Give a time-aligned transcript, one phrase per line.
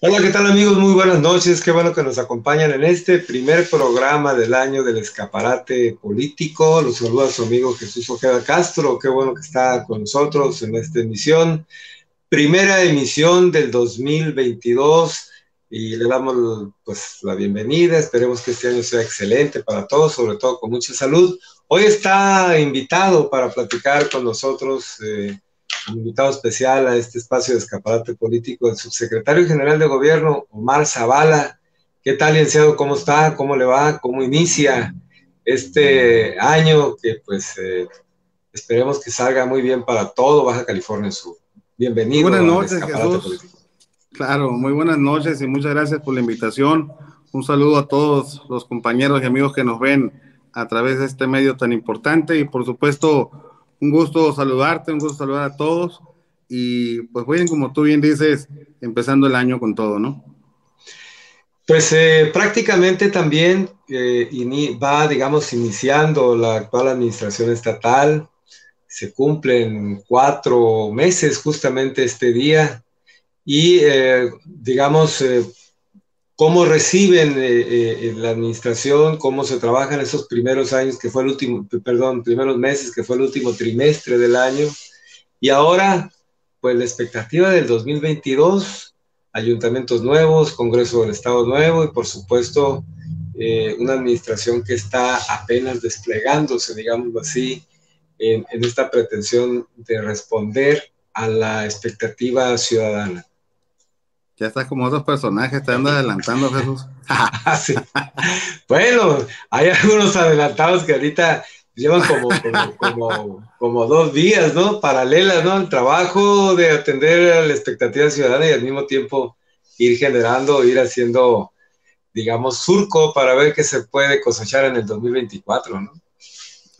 [0.00, 0.78] Hola, ¿qué tal amigos?
[0.78, 1.60] Muy buenas noches.
[1.60, 6.80] Qué bueno que nos acompañan en este primer programa del año del escaparate político.
[6.82, 8.96] Los saluda su amigo Jesús Ojeda Castro.
[8.96, 11.66] Qué bueno que está con nosotros en esta emisión.
[12.28, 15.30] Primera emisión del 2022
[15.68, 17.98] y le damos pues la bienvenida.
[17.98, 21.36] Esperemos que este año sea excelente para todos, sobre todo con mucha salud.
[21.66, 25.00] Hoy está invitado para platicar con nosotros.
[25.04, 25.40] Eh,
[25.88, 31.58] invitado especial a este espacio de escaparate político, el subsecretario general de gobierno, Omar Zavala.
[32.02, 32.76] ¿Qué tal, licenciado?
[32.76, 33.36] ¿Cómo está?
[33.36, 33.98] ¿Cómo le va?
[33.98, 34.94] ¿Cómo inicia
[35.44, 37.86] este año que pues eh,
[38.52, 41.36] esperemos que salga muy bien para todo Baja California Sur?
[41.76, 42.28] Bienvenido.
[42.28, 43.44] Buenas noches, Jesús.
[44.12, 46.92] Claro, muy buenas noches y muchas gracias por la invitación.
[47.32, 50.12] Un saludo a todos los compañeros y amigos que nos ven
[50.52, 53.47] a través de este medio tan importante y por supuesto
[53.80, 56.00] un gusto saludarte, un gusto saludar a todos
[56.48, 58.48] y pues bien, como tú bien dices,
[58.80, 60.24] empezando el año con todo, ¿no?
[61.66, 64.30] Pues eh, prácticamente también eh,
[64.82, 68.26] va, digamos, iniciando la actual administración estatal.
[68.86, 72.82] Se cumplen cuatro meses justamente este día
[73.44, 75.22] y, eh, digamos,
[76.38, 81.24] cómo reciben eh, eh, la administración, cómo se trabaja en esos primeros años, que fue
[81.24, 84.68] el último, perdón, primeros meses, que fue el último trimestre del año.
[85.40, 86.12] Y ahora,
[86.60, 88.94] pues la expectativa del 2022,
[89.32, 92.84] ayuntamientos nuevos, Congreso del Estado nuevo y por supuesto
[93.36, 97.64] eh, una administración que está apenas desplegándose, digámoslo así,
[98.20, 103.27] en esta pretensión de responder a la expectativa ciudadana.
[104.38, 106.86] Ya estás como otros personajes, te andas adelantando, Jesús.
[108.68, 109.18] Bueno,
[109.50, 111.44] hay algunos adelantados que ahorita
[111.74, 112.28] llevan como,
[112.76, 114.80] como, como, dos días, ¿no?
[114.80, 115.56] Paralelas, ¿no?
[115.56, 119.36] El trabajo de atender a la expectativa ciudadana y al mismo tiempo
[119.78, 121.52] ir generando, ir haciendo,
[122.12, 125.92] digamos, surco para ver qué se puede cosechar en el 2024, ¿no?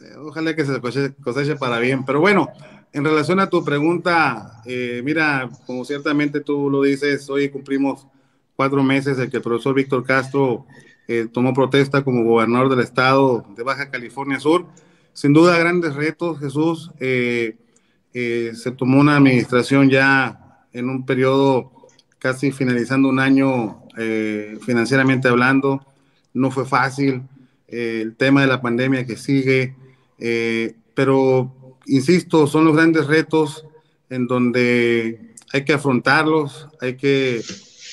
[0.01, 2.49] Eh, ojalá que se coseche para bien, pero bueno,
[2.93, 8.07] en relación a tu pregunta, eh, mira, como ciertamente tú lo dices, hoy cumplimos
[8.57, 10.67] cuatro meses de que el profesor Víctor Castro
[11.07, 14.67] eh, tomó protesta como gobernador del estado de Baja California Sur.
[15.13, 16.91] Sin duda, grandes retos, Jesús.
[17.01, 17.57] Eh,
[18.13, 21.71] se tomó una administración ya en un periodo
[22.19, 23.83] casi finalizando un año
[24.63, 25.85] financieramente hablando.
[26.35, 27.23] No fue fácil.
[27.69, 29.77] el tema de la pandemia que sigue,
[30.95, 31.53] pero
[31.89, 33.65] insisto, son los grandes retos
[34.11, 37.43] en donde hay que afrontarlos, hay que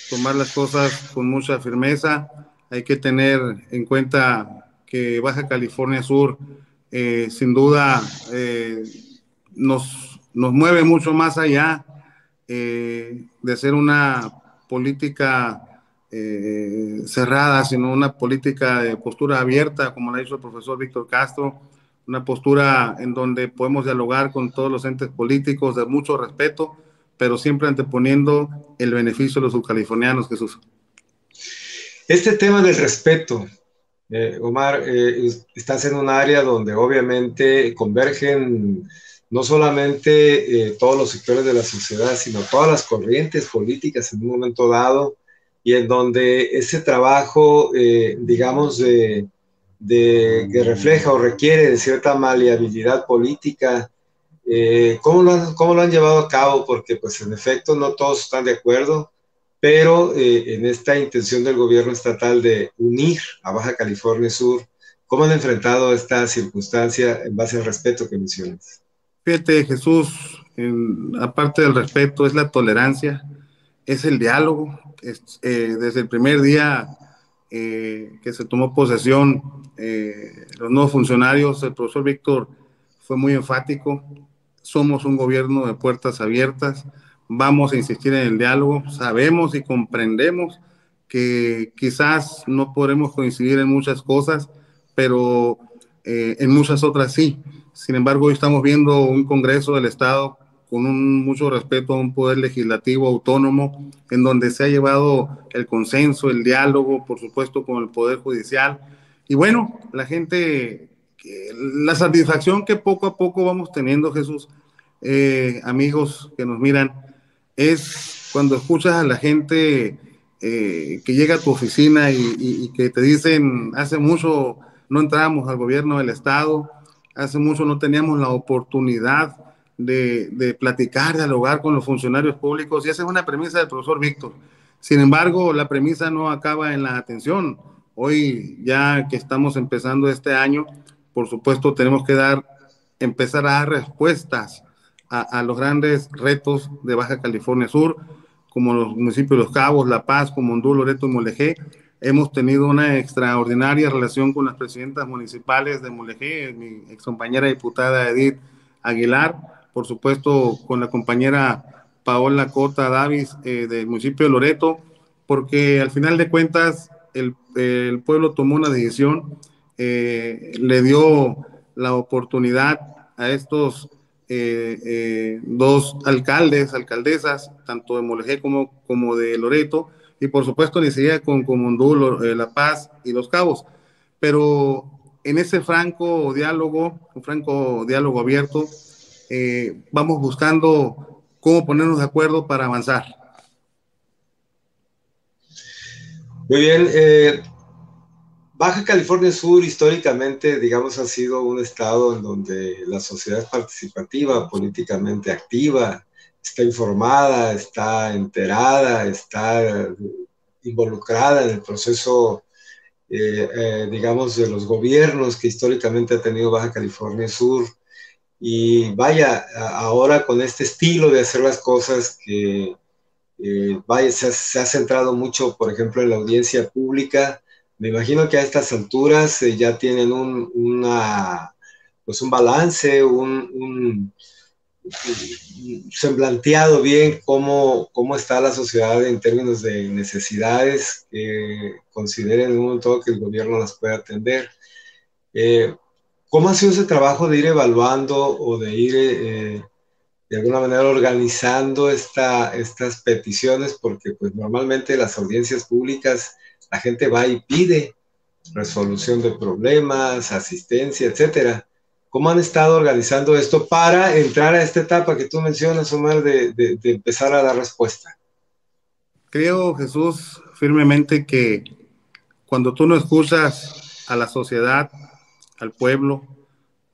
[0.10, 2.30] tomar las cosas con mucha firmeza,
[2.70, 3.42] hay que tener
[3.72, 6.38] en cuenta que Baja California Sur
[6.92, 8.02] eh, sin duda
[8.32, 8.84] eh,
[9.56, 11.86] nos, nos mueve mucho más allá
[12.48, 14.32] eh, de ser una
[14.70, 15.62] política
[17.08, 21.60] cerrada, sino una política de postura abierta, como la hizo el profesor Víctor Castro,
[22.08, 26.76] una postura en donde podemos dialogar con todos los entes políticos de mucho respeto,
[27.18, 30.60] pero siempre anteponiendo el beneficio de los subcalifornianos, Jesús.
[32.08, 33.48] Este tema del respeto,
[34.10, 38.88] eh, Omar, eh, estás en un área donde obviamente convergen
[39.32, 44.22] no solamente eh, todos los sectores de la sociedad, sino todas las corrientes políticas en
[44.22, 45.16] un momento dado,
[45.64, 47.72] y en donde ese trabajo,
[48.20, 49.26] digamos, de
[49.80, 53.90] de, que refleja o requiere de cierta maleabilidad política.
[54.46, 56.66] Eh, ¿cómo, lo han, ¿Cómo lo han llevado a cabo?
[56.66, 59.12] Porque pues en efecto no todos están de acuerdo,
[59.60, 64.62] pero eh, en esta intención del gobierno estatal de unir a Baja California Sur,
[65.08, 68.82] ¿cómo han enfrentado esta circunstancia en base al respeto que mencionas?
[69.24, 70.10] Fíjate, Jesús,
[71.20, 73.24] aparte del respeto, es la tolerancia,
[73.86, 74.80] es el diálogo.
[75.02, 76.88] Eh, desde el primer día
[77.52, 79.42] eh, que se tomó posesión
[79.78, 82.48] eh, los nuevos funcionarios, el profesor Víctor
[83.00, 84.04] fue muy enfático,
[84.62, 86.86] somos un gobierno de puertas abiertas,
[87.28, 90.60] vamos a insistir en el diálogo, sabemos y comprendemos
[91.08, 94.50] que quizás no podremos coincidir en muchas cosas,
[94.96, 95.60] pero
[96.04, 97.38] eh, en muchas otras sí.
[97.74, 100.38] Sin embargo, hoy estamos viendo un Congreso del Estado
[100.70, 105.68] con un mucho respeto a un poder legislativo autónomo, en donde se ha llevado el
[105.68, 108.80] consenso, el diálogo, por supuesto, con el Poder Judicial.
[109.28, 110.90] Y bueno, la gente,
[111.56, 114.50] la satisfacción que poco a poco vamos teniendo, Jesús,
[115.02, 116.94] eh, amigos que nos miran,
[117.56, 119.98] es cuando escuchas a la gente
[120.42, 124.58] eh, que llega a tu oficina y, y que te dicen, hace mucho
[124.90, 126.70] no entramos al gobierno del Estado,
[127.16, 129.45] hace mucho no teníamos la oportunidad
[129.78, 134.00] de, de platicar, dialogar con los funcionarios públicos, y esa es una premisa del profesor
[134.00, 134.34] Víctor.
[134.80, 137.58] Sin embargo, la premisa no acaba en la atención.
[137.96, 140.66] Hoy, ya que estamos empezando este año,
[141.14, 142.46] por supuesto, tenemos que dar,
[143.00, 144.64] empezar a dar respuestas
[145.10, 147.98] a, los grandes retos de Baja California Sur,
[148.50, 151.56] como los municipios de Los Cabos, La Paz, Comondú, Loreto y Molejé.
[152.02, 158.10] Hemos tenido una extraordinaria relación con las presidentas municipales de Molejé, mi ex compañera diputada
[158.10, 158.38] Edith
[158.84, 159.38] Aguilar,
[159.76, 164.80] por supuesto con la compañera Paola Cota Davis eh, del municipio de Loreto,
[165.28, 169.38] porque al final de cuentas el, el pueblo tomó una decisión,
[169.78, 171.36] eh, le dio
[171.76, 172.80] la oportunidad
[173.18, 173.90] a estos
[174.30, 179.90] eh, eh, dos alcaldes, alcaldesas, tanto de Molejé como, como de Loreto,
[180.22, 183.66] y por supuesto ni siquiera con Comondú, La Paz y Los Cabos.
[184.22, 184.86] Pero
[185.26, 188.66] en ese franco diálogo, un franco diálogo abierto,
[189.92, 193.06] vamos buscando cómo ponernos de acuerdo para avanzar.
[196.48, 196.88] Muy bien.
[196.94, 197.42] Eh,
[198.54, 204.48] Baja California Sur históricamente, digamos, ha sido un estado en donde la sociedad es participativa,
[204.48, 206.06] políticamente activa,
[206.42, 209.90] está informada, está enterada, está
[210.64, 212.44] involucrada en el proceso,
[213.10, 217.66] eh, eh, digamos, de los gobiernos que históricamente ha tenido Baja California Sur.
[218.40, 222.76] Y vaya, ahora con este estilo de hacer las cosas que
[223.40, 227.42] eh, vaya, se ha, centrado mucho, por ejemplo, en la audiencia pública.
[227.78, 231.56] Me imagino que a estas alturas eh, ya tienen un, una,
[232.06, 234.14] pues un balance, un,
[235.92, 242.66] semblanteado bien cómo, cómo está la sociedad en términos de necesidades que consideren en un
[242.66, 244.50] momento que el gobierno las puede atender.
[245.34, 245.76] Eh,
[246.30, 249.64] ¿Cómo ha sido ese trabajo de ir evaluando o de ir
[250.30, 256.36] de alguna manera organizando esta, estas peticiones, porque pues normalmente las audiencias públicas
[256.72, 257.96] la gente va y pide
[258.54, 261.68] resolución de problemas, asistencia, etcétera.
[262.10, 266.54] ¿Cómo han estado organizando esto para entrar a esta etapa que tú mencionas, Omar, de,
[266.54, 268.18] de, de empezar a dar respuesta?
[269.30, 271.64] Creo, Jesús, firmemente que
[272.46, 274.90] cuando tú no escuchas a la sociedad,
[275.60, 276.24] al pueblo,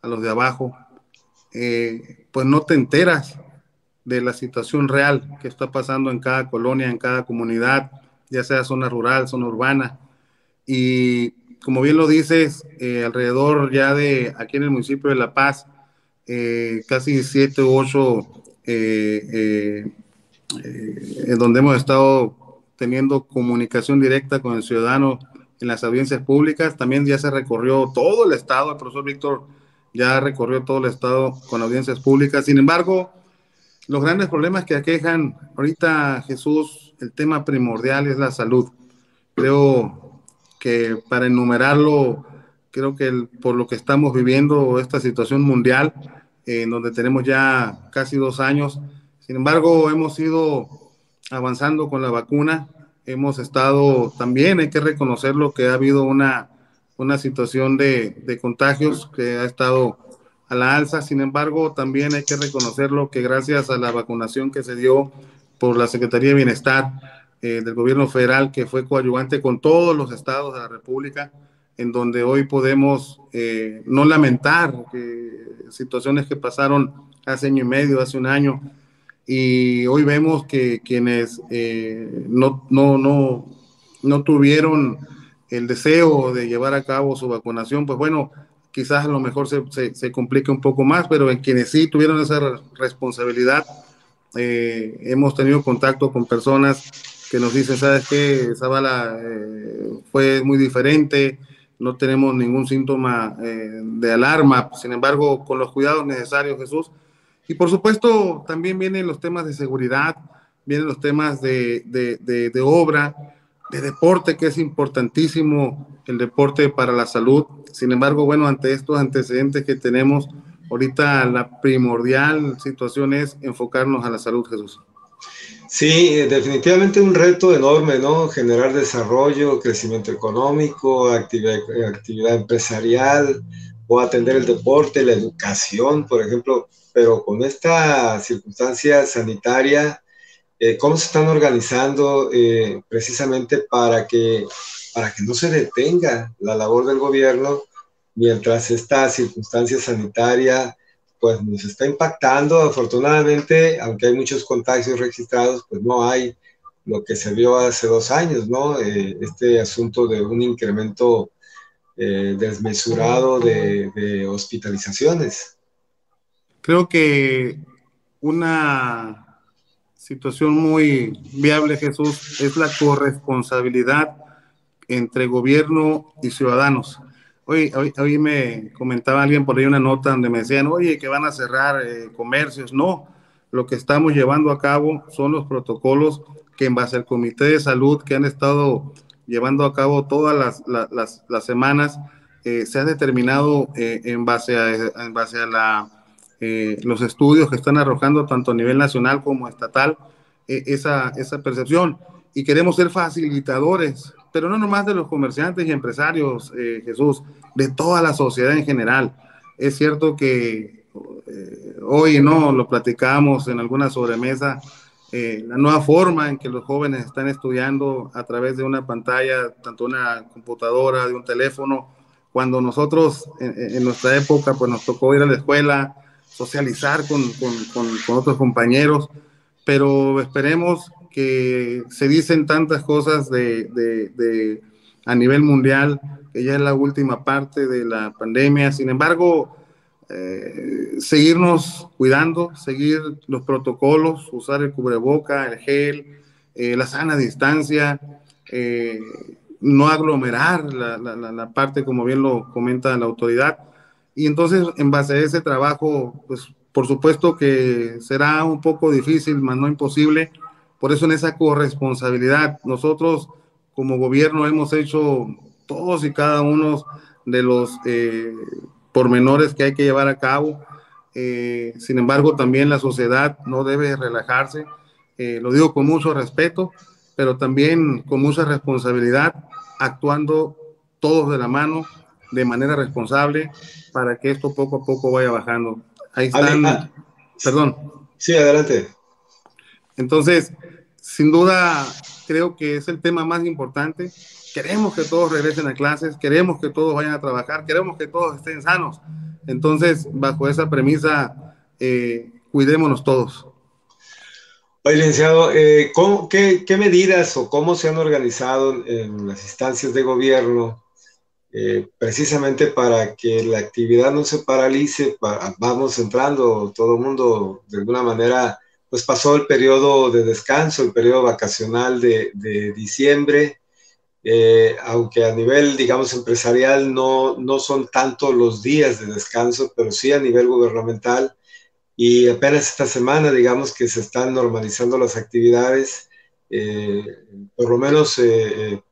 [0.01, 0.75] a los de abajo,
[1.53, 3.37] eh, pues no te enteras
[4.05, 7.91] de la situación real que está pasando en cada colonia, en cada comunidad,
[8.29, 9.99] ya sea zona rural, zona urbana.
[10.65, 11.31] Y
[11.63, 15.67] como bien lo dices, eh, alrededor ya de aquí en el municipio de La Paz,
[16.27, 18.27] eh, casi siete u ocho,
[18.63, 19.93] en
[21.37, 25.19] donde hemos estado teniendo comunicación directa con el ciudadano
[25.61, 26.75] en las audiencias públicas.
[26.75, 29.43] También ya se recorrió todo el estado, el profesor Víctor
[29.93, 32.45] ya recorrió todo el estado con audiencias públicas.
[32.45, 33.11] Sin embargo,
[33.87, 38.69] los grandes problemas que aquejan ahorita Jesús, el tema primordial es la salud.
[39.35, 40.21] Creo
[40.59, 42.25] que para enumerarlo,
[42.71, 45.93] creo que por lo que estamos viviendo, esta situación mundial,
[46.45, 48.79] en donde tenemos ya casi dos años,
[49.19, 50.67] sin embargo, hemos ido
[51.29, 52.67] avanzando con la vacuna,
[53.05, 56.49] hemos estado también, hay que reconocerlo, que ha habido una
[57.01, 59.97] una situación de, de, contagios que ha estado
[60.47, 61.01] a la alza.
[61.01, 65.11] Sin embargo, también hay que reconocerlo que gracias a la vacunación que se dio
[65.57, 66.91] por la Secretaría de Bienestar
[67.41, 71.31] eh, del gobierno federal, que fue coadyuvante con todos los estados de la República,
[71.75, 76.93] en donde hoy podemos eh, no lamentar que situaciones que pasaron
[77.25, 78.61] hace año y medio, hace un año,
[79.25, 83.45] y hoy vemos que quienes eh, no, no, no,
[84.03, 84.99] no tuvieron
[85.49, 88.31] el deseo de llevar a cabo su vacunación, pues bueno,
[88.71, 89.63] quizás a lo mejor se,
[89.93, 93.65] se, complique un poco más, pero en quienes sí tuvieron esa responsabilidad,
[94.35, 96.89] eh, hemos tenido contacto con personas
[97.29, 98.51] que nos dicen, ¿sabes qué?
[98.51, 101.37] Esa bala eh, fue muy diferente,
[101.79, 106.91] no tenemos ningún síntoma eh, de alarma, sin embargo, con los cuidados necesarios, Jesús.
[107.51, 110.15] Y por supuesto, también vienen los temas de seguridad,
[110.65, 113.13] vienen los temas de, de, obra,
[113.69, 117.43] de deporte, que es importantísimo el deporte para la salud.
[117.73, 120.29] Sin embargo, bueno, ante estos antecedentes que tenemos,
[120.69, 124.79] ahorita la primordial situación es enfocarnos a la salud, Jesús.
[125.67, 128.29] Sí, definitivamente un reto enorme, ¿no?
[128.29, 133.43] Generar desarrollo, crecimiento económico, actividad, actividad empresarial
[133.87, 140.03] o atender el deporte, la educación, por ejemplo, pero con esta circunstancia sanitaria
[140.59, 144.45] eh, cómo se están organizando eh, precisamente para que,
[144.93, 147.63] para que no se detenga la labor del gobierno
[148.15, 150.77] mientras esta circunstancia sanitaria
[151.19, 152.59] pues nos está impactando.
[152.59, 156.35] Afortunadamente, aunque hay muchos contagios registrados, pues no hay
[156.85, 158.79] lo que se vio hace dos años, ¿no?
[158.79, 161.31] Eh, este asunto de un incremento
[161.95, 165.57] eh, desmesurado de, hospitalizaciones.
[166.61, 167.57] Creo que
[168.19, 169.39] una
[169.95, 174.17] situación muy viable, Jesús, es la corresponsabilidad
[174.87, 176.99] entre gobierno y ciudadanos.
[177.45, 181.25] Hoy, hoy, me comentaba alguien por ahí una nota donde me decían, oye, que van
[181.25, 182.71] a cerrar eh, comercios.
[182.71, 183.07] No,
[183.49, 186.21] lo que estamos llevando a cabo son los protocolos
[186.55, 188.93] que en base al Comité de Salud que han estado
[189.25, 191.99] llevando a cabo todas las, las, las semanas,
[192.43, 196.00] eh, se ha determinado eh, en, base a, en base a la,
[196.41, 199.97] eh, los estudios que están arrojando tanto a nivel nacional como estatal
[200.47, 201.97] esa, esa percepción.
[202.33, 207.23] Y queremos ser facilitadores, pero no nomás de los comerciantes y empresarios, Jesús,
[207.55, 209.15] de toda la sociedad en general.
[209.57, 210.83] Es cierto que
[211.87, 214.59] hoy no lo platicamos en alguna sobremesa,
[215.13, 219.49] eh, la nueva forma en que los jóvenes están estudiando a través de una pantalla,
[219.61, 221.89] tanto una computadora, de un teléfono,
[222.31, 225.95] cuando nosotros en, nuestra época pues nos tocó ir a la escuela,
[226.31, 229.09] socializar con, con, con, otros compañeros,
[229.65, 234.61] pero esperemos que se dicen tantas cosas de, de, de,
[235.05, 235.99] a nivel mundial,
[236.33, 239.55] que ya es la última parte de la pandemia, sin embargo,
[240.09, 246.17] eh, seguirnos cuidando, seguir los protocolos, usar el cubreboca, el gel,
[246.55, 247.99] eh, la sana distancia,
[248.51, 248.99] eh,
[249.61, 253.59] no aglomerar la, la, parte, como bien lo comenta la autoridad.
[254.15, 259.37] Y entonces, en base a ese trabajo, pues por supuesto que será un poco difícil,
[259.41, 260.31] más no imposible.
[260.79, 263.27] Por eso en esa corresponsabilidad, nosotros
[263.73, 265.27] como gobierno hemos hecho
[265.65, 266.85] todos y cada uno
[267.25, 267.77] de los
[268.91, 270.61] pormenores que hay que llevar a cabo.
[271.13, 274.65] Eh, sin embargo, también la sociedad no debe relajarse.
[275.17, 276.71] Eh, lo digo con mucho respeto,
[277.15, 279.35] pero también con mucha responsabilidad,
[279.79, 280.55] actuando
[280.99, 281.85] todos de la mano,
[282.31, 283.51] de manera responsable,
[283.91, 285.81] para que esto poco a poco vaya bajando.
[286.13, 286.65] Ahí están.
[286.65, 286.89] Ah,
[287.43, 287.75] perdón.
[288.17, 288.89] Sí, adelante.
[289.97, 290.53] Entonces,
[291.01, 291.85] sin duda,
[292.27, 294.11] creo que es el tema más importante
[294.53, 298.37] queremos que todos regresen a clases, queremos que todos vayan a trabajar, queremos que todos
[298.37, 298.99] estén sanos.
[299.47, 303.47] Entonces, bajo esa premisa, eh, cuidémonos todos.
[304.83, 305.91] Oye, licenciado, eh,
[306.29, 310.80] qué, medidas o cómo se han organizado en las instancias de gobierno
[311.53, 315.17] eh, precisamente para que la actividad no se paralice?
[315.57, 318.57] vamos entrando, todo el mundo de alguna manera,
[318.89, 322.31] pues pasó el periodo de descanso, el periodo vacacional de,
[322.73, 323.59] diciembre,
[324.23, 329.91] eh, aunque a nivel, digamos, empresarial no, no son tanto los días de descanso, pero
[329.91, 331.35] sí a nivel gubernamental.
[331.97, 336.09] Y apenas esta semana, digamos, que se están normalizando las actividades,
[336.49, 337.03] eh,
[337.55, 338.19] por lo menos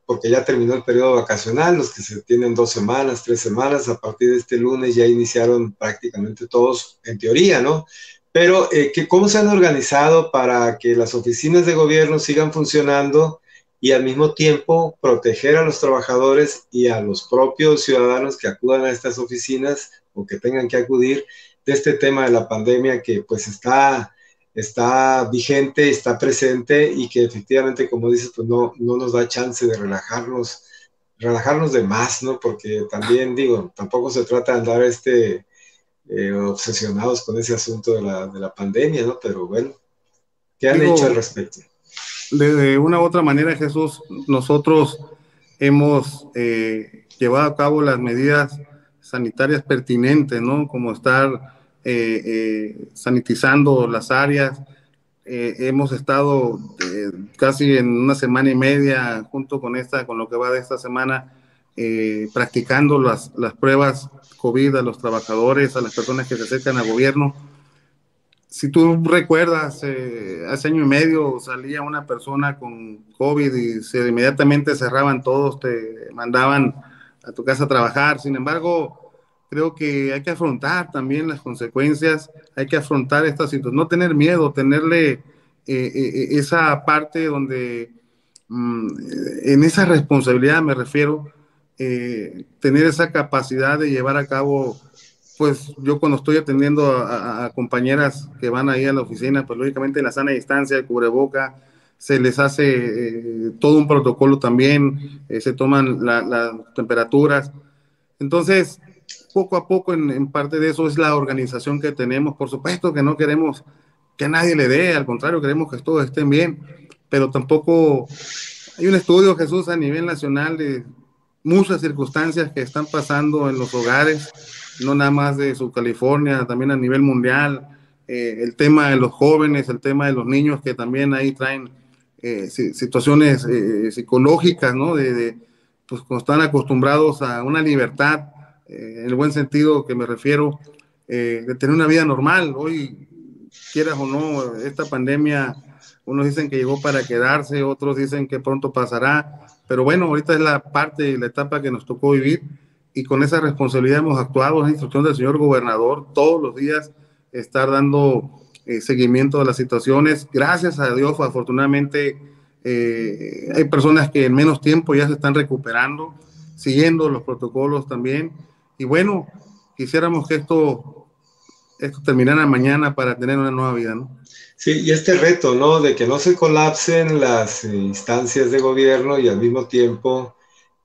[0.09, 3.99] porque ya terminó el periodo vacacional, los que se tienen dos semanas, tres semanas, a
[3.99, 7.85] partir de este lunes ya iniciaron prácticamente todos, en teoría, ¿no?
[8.31, 13.39] Pero, que ¿cómo se han organizado para que las oficinas de gobierno sigan funcionando?
[13.79, 18.85] y al mismo tiempo proteger a los trabajadores y a los propios ciudadanos que acudan
[18.85, 21.23] a estas oficinas o que tengan que acudir
[21.65, 24.13] de este tema de la pandemia que pues está,
[24.59, 29.65] está vigente, está presente y que efectivamente, como dices, pues no, no nos da chance
[29.65, 30.63] de relajarnos,
[31.17, 32.39] relajarnos de más, ¿no?
[32.39, 35.45] Porque también digo, tampoco se trata de andar este,
[36.09, 39.19] eh, obsesionados con ese asunto de la, de la pandemia, ¿no?
[39.21, 39.73] Pero bueno,
[40.57, 41.61] ¿qué han hecho al respecto?
[42.31, 44.99] de una u otra manera, Jesús, nosotros
[45.57, 48.59] hemos eh, llevado a cabo las medidas
[49.01, 50.67] sanitarias pertinentes, ¿no?
[50.67, 51.58] Como estar
[52.93, 54.60] sanitizando las áreas.
[55.25, 56.60] hemos estado
[57.38, 60.77] casi en una semana y media, junto con esta, con lo que va de esta
[60.77, 61.34] semana,
[62.34, 66.88] practicando las, las pruebas COVID a los trabajadores, a las personas que se acercan al
[66.88, 67.36] gobierno
[68.50, 74.08] si tú recuerdas, eh, hace año y medio salía una persona con COVID y se
[74.08, 76.74] inmediatamente cerraban todos, te mandaban
[77.24, 78.19] a tu casa a trabajar.
[78.19, 79.08] Sin embargo,
[79.49, 84.15] creo que hay que afrontar también las consecuencias, hay que afrontar esta situación, no tener
[84.15, 85.21] miedo, tenerle eh,
[85.67, 87.91] eh, esa parte donde,
[88.47, 88.87] mm,
[89.43, 91.31] en esa responsabilidad me refiero,
[92.59, 94.77] tener esa capacidad de llevar a cabo
[95.39, 100.01] pues yo cuando estoy atendiendo a, compañeras que van ahí a la oficina, pues lógicamente
[100.01, 101.55] la sana distancia, el cubreboca,
[101.97, 107.53] se les hace eh, todo un protocolo también, eh, se toman las temperaturas.
[108.19, 108.81] Entonces,
[109.33, 112.36] poco a poco, en, parte de eso es la organización que tenemos.
[112.36, 113.63] Por supuesto que no queremos
[114.17, 116.59] que nadie le dé, al contrario, queremos que todos estén bien,
[117.07, 118.07] pero tampoco
[118.77, 120.83] hay un estudio, Jesús, a nivel nacional de
[121.43, 124.29] muchas circunstancias que están pasando en los hogares,
[124.81, 127.67] no nada más de Subcalifornia, también a nivel mundial,
[128.07, 131.69] eh, el tema de los jóvenes, el tema de los niños que también ahí traen
[132.21, 134.95] eh, situaciones eh, psicológicas, ¿no?
[134.95, 135.38] De,
[135.86, 138.25] pues como están acostumbrados a una libertad,
[138.69, 140.59] en el buen sentido que me refiero,
[141.07, 142.53] de tener una vida normal.
[142.55, 143.07] Hoy,
[143.73, 145.55] quieras o no, esta pandemia,
[146.05, 150.39] unos dicen que llegó para quedarse, otros dicen que pronto pasará, pero bueno, ahorita es
[150.39, 152.43] la parte y la etapa que nos tocó vivir
[152.93, 156.91] y con esa responsabilidad hemos actuado, en instrucción del señor gobernador, todos los días
[157.31, 160.27] estar dando eh, seguimiento a las situaciones.
[160.33, 162.17] Gracias a Dios, afortunadamente,
[162.63, 166.15] eh, hay personas que en menos tiempo ya se están recuperando,
[166.55, 168.31] siguiendo los protocolos también.
[168.79, 169.27] Y bueno,
[169.77, 171.05] quisiéramos que esto,
[171.77, 174.19] esto terminara mañana para tener una nueva vida, ¿no?
[174.55, 175.79] Sí, y este reto, ¿no?
[175.79, 180.36] De que no se colapsen las instancias de gobierno y al mismo tiempo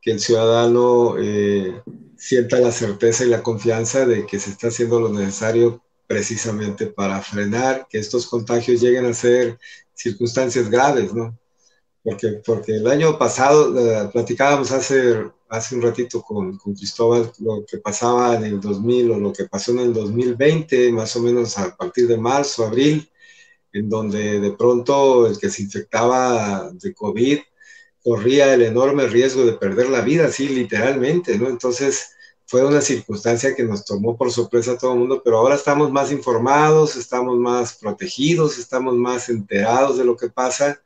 [0.03, 1.83] que el ciudadano eh,
[2.17, 7.23] sienta la certeza y la confianza de que se está haciendo lo necesario precisamente para
[7.23, 9.59] frenar que estos contagios lleguen a ser
[9.95, 11.39] circunstancias graves, ¿no?
[12.03, 17.79] Porque, porque el año pasado, eh, platicábamos hace, hace un ratito con, Cristóbal lo que
[17.79, 21.75] pasaba en el 2000 o lo que pasó en el 2020, más o menos a
[21.77, 23.09] partir de marzo, abril,
[23.73, 27.39] en donde de pronto el que se infectaba de COVID
[28.03, 31.49] corría el enorme riesgo de perder la vida, así literalmente, ¿no?
[31.49, 32.11] Entonces
[32.47, 35.91] fue una circunstancia que nos tomó por sorpresa a todo el mundo, pero ahora estamos
[35.91, 40.84] más informados, estamos más protegidos, estamos más enterados de lo que pasa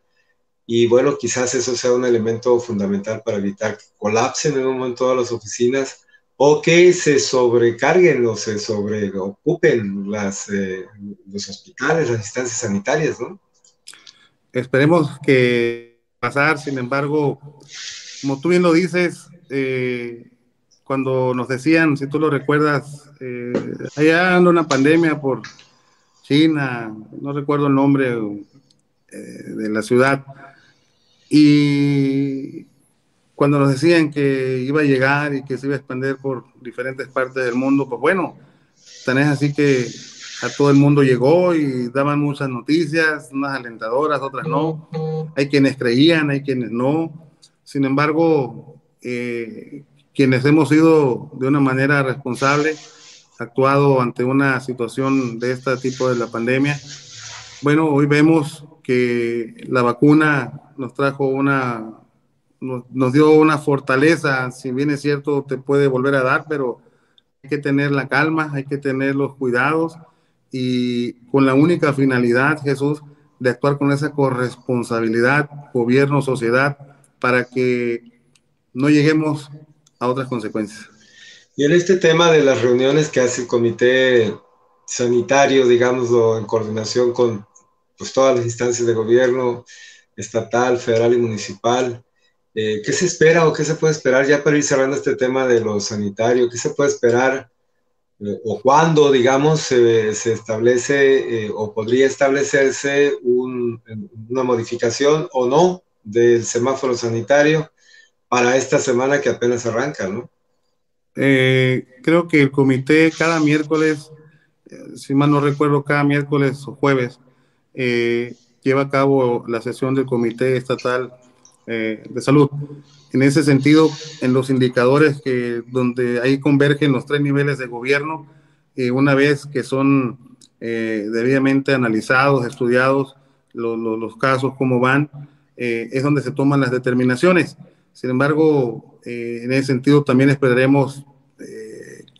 [0.70, 4.96] y bueno, quizás eso sea un elemento fundamental para evitar que colapsen en un momento
[4.96, 6.04] todas las oficinas
[6.36, 10.84] o que se sobrecarguen o se sobreocupen las, eh,
[11.26, 13.40] los hospitales, las instancias sanitarias, ¿no?
[14.52, 17.40] Esperemos que pasar, sin embargo,
[18.20, 20.30] como tú bien lo dices, eh,
[20.84, 23.54] cuando nos decían, si tú lo recuerdas, eh,
[23.96, 25.40] allá anda una pandemia por
[26.24, 28.14] China, no recuerdo el nombre
[29.10, 30.26] de la ciudad,
[31.28, 32.66] y
[33.34, 37.08] cuando nos decían que iba a llegar y que se iba a expandir por diferentes
[37.08, 38.36] partes del mundo, pues bueno,
[39.04, 39.86] tan es así que
[40.42, 44.88] a todo el mundo llegó y daban muchas noticias, unas alentadoras, otras no.
[45.36, 47.30] Hay quienes creían, hay quienes no.
[47.64, 52.74] Sin embargo, eh, quienes hemos ido de una manera responsable,
[53.38, 56.78] actuado ante una situación de este tipo de la pandemia,
[57.62, 61.98] bueno, hoy vemos que la vacuna nos trajo una,
[62.60, 66.80] nos, dio una fortaleza, si bien es cierto, te puede volver a dar, pero
[67.42, 69.96] hay que tener la calma, hay que tener los cuidados
[70.50, 73.02] y con la única finalidad, Jesús,
[73.38, 76.78] de actuar con esa corresponsabilidad, gobierno, sociedad,
[77.18, 78.20] para que
[78.72, 79.50] no lleguemos
[79.98, 80.88] a otras consecuencias.
[81.56, 84.34] Y en este tema de las reuniones que hace el comité
[84.88, 87.46] sanitario, digámoslo, en coordinación con
[87.96, 89.64] pues, todas las instancias de gobierno,
[90.16, 92.02] estatal, federal y municipal,
[92.54, 95.46] eh, ¿qué se espera o qué se puede esperar ya para ir cerrando este tema
[95.46, 96.48] de lo sanitario?
[96.50, 97.50] ¿Qué se puede esperar
[98.44, 106.96] o cuándo, digamos, se, establece eh, o podría establecerse una modificación o no del semáforo
[106.96, 107.70] sanitario
[108.28, 110.28] para esta semana que apenas arranca, ¿no?
[111.14, 114.17] Eh, creo que el comité cada miércoles, eh,
[114.96, 117.20] si mal no recuerdo, cada miércoles o jueves,
[117.74, 121.12] lleva a cabo la sesión del Comité Estatal
[121.66, 122.50] de Salud
[123.12, 128.26] en ese sentido, en los indicadores que donde ahí convergen los tres niveles de gobierno,
[128.76, 130.18] eh, una vez que son
[130.60, 133.16] eh, debidamente analizados, estudiados
[133.54, 135.10] los casos, cómo van,
[135.56, 137.56] eh, es donde se toman las determinaciones.
[137.92, 141.04] Sin embargo, en ese sentido también esperaremos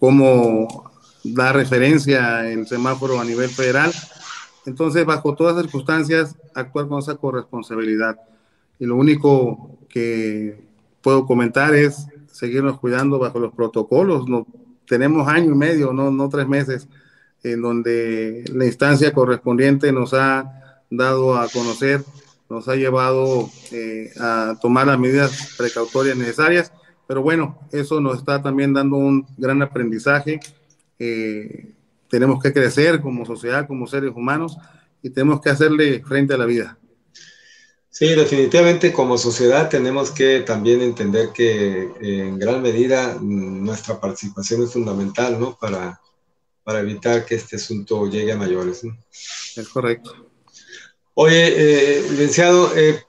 [0.00, 0.87] cómo
[1.34, 3.92] da referencia el semáforo a nivel federal.
[4.66, 8.18] Entonces, bajo todas circunstancias, actuar con esa corresponsabilidad.
[8.78, 10.60] Y lo único que
[11.00, 14.28] puedo comentar es seguirnos cuidando bajo los protocolos.
[14.28, 14.46] No,
[14.86, 16.88] tenemos año y medio, no, no tres meses,
[17.42, 22.02] en donde la instancia correspondiente nos ha dado a conocer,
[22.48, 26.72] nos ha llevado eh, a tomar las medidas precautorias necesarias.
[27.06, 30.40] Pero bueno, eso nos está también dando un gran aprendizaje.
[30.98, 31.74] Eh,
[32.08, 34.56] tenemos que crecer como sociedad, como seres humanos,
[35.02, 36.78] y tenemos que hacerle frente a la vida.
[37.90, 44.62] Sí, definitivamente como sociedad tenemos que también entender que en gran medida mm, nuestra participación
[44.62, 45.58] es fundamental, ¿no?
[45.58, 46.00] Para,
[46.62, 48.82] para evitar que este asunto llegue a mayores.
[49.56, 50.28] Es correcto.
[51.14, 53.02] Oye, eh, licenciado, eh,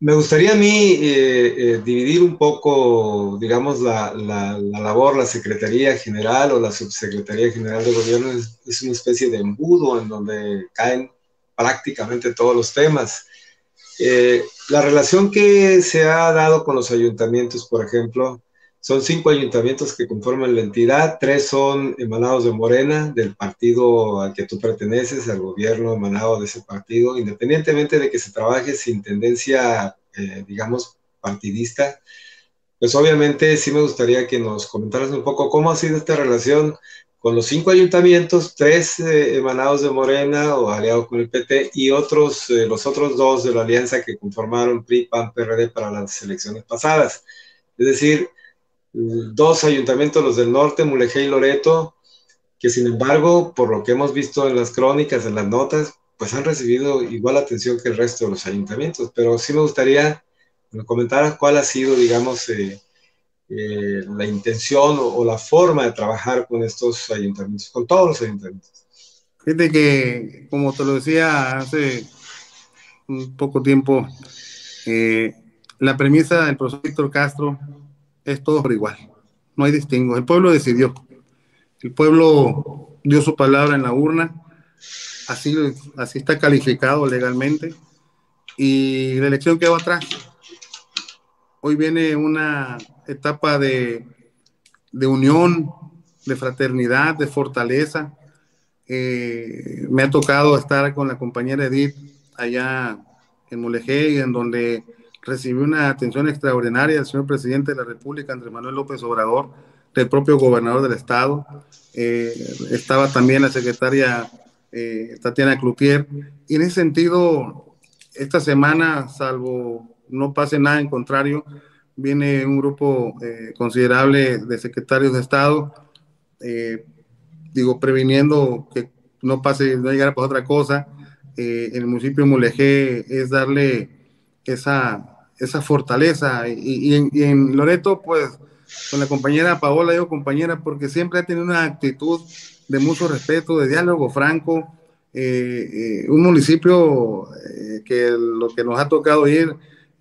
[0.00, 5.94] me gustaría a mí eh, eh, dividir un poco, digamos, la, la, labor, la Secretaría
[5.98, 11.10] General o la Subsecretaría General de Gobierno es, una especie de embudo en donde caen
[11.54, 13.26] prácticamente todos los temas.
[13.98, 18.40] Eh, la relación que se ha dado con los ayuntamientos, por ejemplo,
[18.80, 24.32] son cinco ayuntamientos que conforman la entidad, tres son emanados de Morena, del partido al
[24.32, 29.02] que tú perteneces, al gobierno emanado de ese partido, independientemente de que se trabaje sin
[29.02, 32.00] tendencia, eh, digamos, partidista.
[32.78, 36.74] Pues obviamente sí me gustaría que nos comentaras un poco cómo ha sido esta relación
[37.18, 41.90] con los cinco ayuntamientos, tres eh, emanados de Morena o aliados con el PT y
[41.90, 46.22] otros, eh, los otros dos de la alianza que conformaron PRI, PAN, PRD para las
[46.22, 47.24] elecciones pasadas.
[47.76, 48.30] Es decir,
[48.92, 51.94] dos ayuntamientos, los del norte, Mulegé y Loreto,
[52.58, 56.34] que sin embargo, por lo que hemos visto en las crónicas, en las notas, pues
[56.34, 59.10] han recibido igual atención que el resto de los ayuntamientos.
[59.14, 60.22] Pero sí me gustaría
[60.70, 62.78] que me comentaras cuál ha sido, digamos, eh,
[63.48, 68.84] eh, la intención o, la forma de trabajar con estos ayuntamientos, con todos los ayuntamientos.
[69.42, 72.04] Fíjate que, como te lo decía hace
[73.08, 74.06] un poco tiempo,
[74.84, 75.34] eh,
[75.78, 77.58] la premisa del profesor Víctor Castro
[78.24, 78.96] es todo por igual,
[79.56, 80.16] no hay distingo.
[80.16, 80.94] El pueblo decidió,
[81.80, 84.34] el pueblo dio su palabra en la urna,
[85.28, 85.56] así,
[85.96, 87.74] así está calificado legalmente,
[88.56, 90.04] y la elección quedó atrás.
[91.62, 94.06] Hoy viene una etapa de,
[94.92, 95.70] de unión,
[96.26, 98.14] de fraternidad, de fortaleza.
[98.86, 101.94] Eh, me ha tocado estar con la compañera Edith
[102.36, 102.98] allá
[103.50, 104.84] en Mulegé, en donde
[105.22, 109.50] recibió una atención extraordinaria del señor presidente de la República, Andrés Manuel López Obrador,
[109.94, 111.46] del propio gobernador del estado.
[111.94, 112.32] Eh,
[112.70, 114.30] estaba también la secretaria
[114.72, 116.06] eh, Tatiana Cloutier.
[116.48, 117.76] Y en ese sentido,
[118.14, 121.44] esta semana, salvo no pase nada en contrario,
[121.94, 125.72] viene un grupo eh, considerable de secretarios de Estado,
[127.52, 128.90] digo, previniendo que
[129.22, 130.88] no pase, no llegara por otra cosa.
[131.36, 133.99] en el municipio de Mulegé es darle
[134.44, 136.48] esa, esa fortaleza.
[136.48, 138.38] Y, en, Loreto, pues,
[138.90, 142.20] con la compañera Paola, digo compañera, porque siempre ha tenido una actitud
[142.68, 144.72] de mucho respeto, de diálogo franco,
[145.12, 149.54] eh, eh, un municipio eh, que lo que nos ha tocado ir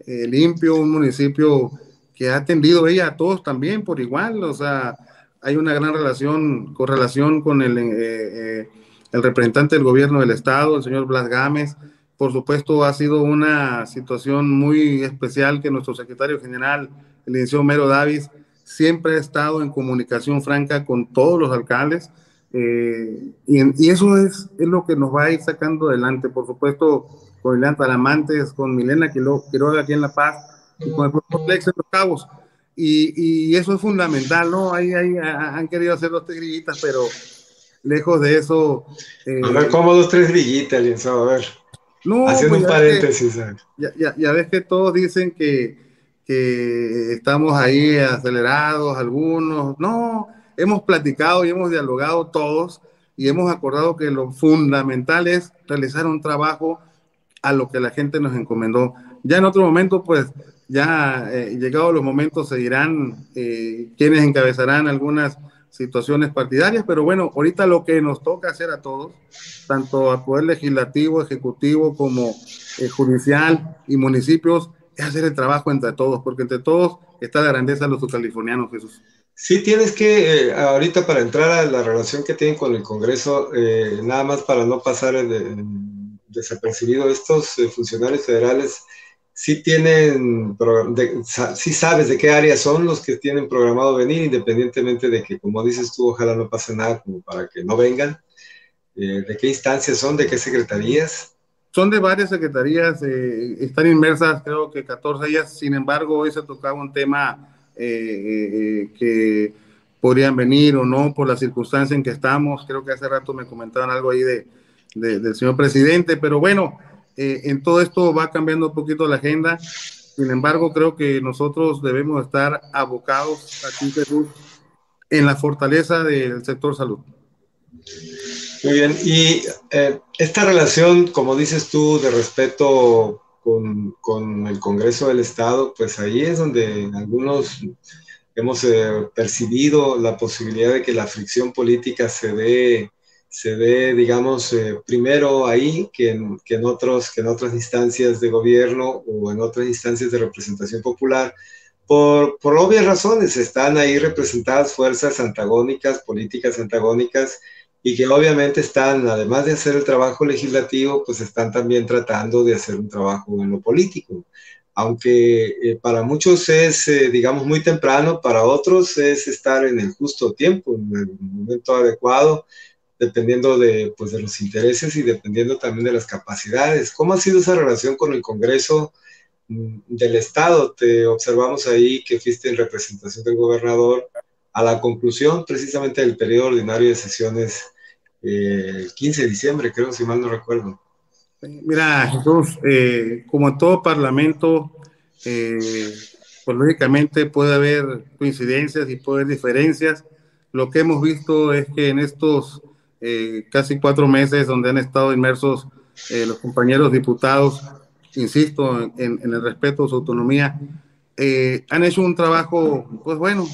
[0.06, 1.72] limpio, un municipio
[2.16, 4.96] que ha atendido ella a todos también por igual, o sea,
[5.40, 11.06] hay una gran relación, correlación con el, el representante del gobierno del estado, el señor
[11.06, 11.76] Blas Gámez,
[12.20, 16.90] por supuesto, ha sido una situación muy especial que nuestro secretario general,
[17.26, 18.30] el licenciado Mero Davis,
[18.66, 22.12] siempre ha estado en comunicación franca con todos los alcaldes.
[22.52, 26.28] Eh, y, eso es, es, lo que nos va a ir sacando adelante.
[26.28, 27.08] Por supuesto,
[27.42, 30.46] con Ileana Talamantes, con Milena Quiroga aquí en La Paz
[30.78, 32.28] y con el profesor Lex en Los Cabos.
[32.76, 34.74] Y, y, eso es fundamental, ¿no?
[34.74, 37.00] Ahí, ahí han querido hacer dos grillitas, pero
[37.84, 38.88] lejos de eso.
[39.26, 41.24] Eh, a ver, ¿cómo dos, tres grillitas, licenciado?
[41.24, 41.46] A ver.
[42.06, 43.40] No, Haciendo pues un paréntesis.
[43.78, 45.78] ya, ya, ves que todos dicen que,
[46.26, 49.78] que estamos ahí acelerados, algunos.
[49.80, 52.82] No, hemos platicado y hemos dialogado todos
[53.18, 56.80] y hemos acordado que lo fundamental es realizar un trabajo
[57.42, 58.94] a lo que la gente nos encomendó.
[59.24, 60.28] Ya en otro momento, pues
[60.70, 65.38] ya eh, llegados los momentos se dirán eh, quiénes encabezarán algunas
[65.70, 69.12] situaciones partidarias, pero bueno, ahorita lo que nos toca hacer a todos,
[69.68, 72.36] tanto al Poder Legislativo, Ejecutivo como
[72.80, 77.50] eh, Judicial y municipios, es hacer el trabajo entre todos, porque entre todos está la
[77.50, 79.02] grandeza de los californianos, Jesús.
[79.34, 83.52] Sí, tienes que, eh, ahorita para entrar a la relación que tienen con el Congreso,
[83.54, 85.16] eh, nada más para no pasar
[86.28, 88.84] desapercibido, estos funcionarios federales
[89.40, 90.58] sí tienen,
[91.56, 95.64] sí sabes de qué áreas son los que tienen programado venir, independientemente de que, como
[95.64, 98.20] dices tú, ojalá no pase nada para que no vengan.
[98.98, 100.18] Eh, ¿De qué instancias son?
[100.18, 101.38] ¿De qué secretarías?
[101.72, 106.42] Son de varias secretarías, eh, están inmersas creo que 14 ellas, sin embargo hoy se
[106.42, 109.54] tocaba un tema eh, que
[110.02, 113.46] podrían venir o no por la circunstancia en que estamos, creo que hace rato me
[113.46, 114.46] comentaron algo ahí de,
[114.96, 116.78] del señor presidente, pero bueno,
[117.18, 119.58] eh, en todo esto va cambiando un poquito la agenda.
[119.60, 124.28] Sin embargo, creo que nosotros debemos estar abocados aquí en Jesús
[125.10, 127.00] en la fortaleza del sector salud.
[128.64, 129.42] Muy bien, y
[129.72, 135.98] eh, esta relación, como dices tú, de respeto con, con, el Congreso del Estado, pues
[136.00, 137.62] ahí es donde algunos
[138.36, 142.92] hemos eh, percibido la posibilidad de que la fricción política se dé
[143.30, 148.20] se ve, digamos, eh, primero ahí que en, que en, otros, que en otras instancias
[148.20, 151.34] de gobierno o en otras instancias de representación popular,
[151.86, 157.40] por, por obvias razones, están ahí representadas fuerzas antagónicas, políticas antagónicas,
[157.82, 162.56] y que obviamente están, además de hacer el trabajo legislativo, pues están también tratando de
[162.56, 164.26] hacer un trabajo en lo político.
[164.74, 169.94] Aunque eh, para muchos es, eh, digamos, muy temprano, para otros es estar en el
[169.94, 172.46] justo tiempo, en el momento adecuado,
[173.00, 176.92] dependiendo de, pues, de los intereses y dependiendo también de las capacidades.
[176.92, 178.94] ¿Cómo ha sido esa relación con el Congreso
[179.48, 180.74] mm, del Estado?
[180.74, 184.10] Te observamos ahí que fuiste en representación del gobernador
[184.52, 187.64] a la conclusión precisamente del periodo ordinario de sesiones
[188.22, 190.82] eh, el 15 de diciembre, creo, si mal no recuerdo.
[191.42, 194.76] Mira, Jesús, eh, como en todo parlamento,
[195.24, 195.58] eh,
[196.44, 200.04] pues lógicamente puede haber coincidencias y puede haber diferencias.
[200.52, 202.62] Lo que hemos visto es que en estos
[203.52, 205.68] casi cuatro meses donde han estado inmersos
[206.10, 207.62] los compañeros diputados,
[208.16, 210.60] insisto, en, el respeto a su autonomía,
[211.22, 213.46] eh, han hecho un trabajo, pues bueno,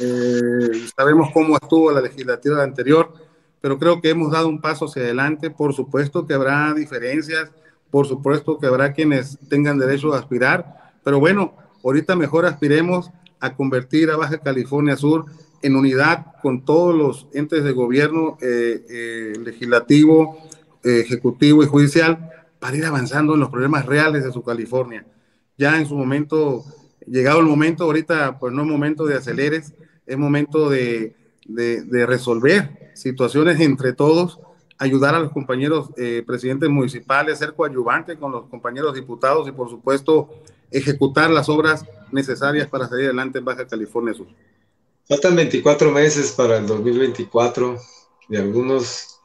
[0.00, 3.12] eh, sabemos cómo estuvo la legislatura anterior,
[3.60, 5.50] pero creo que hemos dado un paso hacia adelante.
[5.50, 7.50] Por supuesto que habrá diferencias,
[7.90, 11.54] por supuesto que habrá quienes tengan derecho a aspirar, pero bueno,
[11.84, 15.26] ahorita mejor aspiremos a convertir a Baja California Sur
[15.62, 20.38] en unidad con todos los entes de gobierno, eh, legislativo,
[20.82, 25.04] ejecutivo y judicial, para ir avanzando en los problemas reales de su California.
[25.56, 26.64] Ya en su momento
[27.10, 29.74] llegado el momento, ahorita pues no es momento de aceleres,
[30.06, 31.14] es momento de,
[31.46, 34.40] de, resolver situaciones entre todos,
[34.78, 39.68] ayudar a los compañeros eh, presidentes municipales, ser coadyuvante con los compañeros diputados y por
[39.68, 40.30] supuesto
[40.70, 44.28] ejecutar las obras necesarias para salir adelante en Baja California Sur.
[45.08, 47.78] Faltan 24 meses para el 2024
[48.28, 49.18] y algunos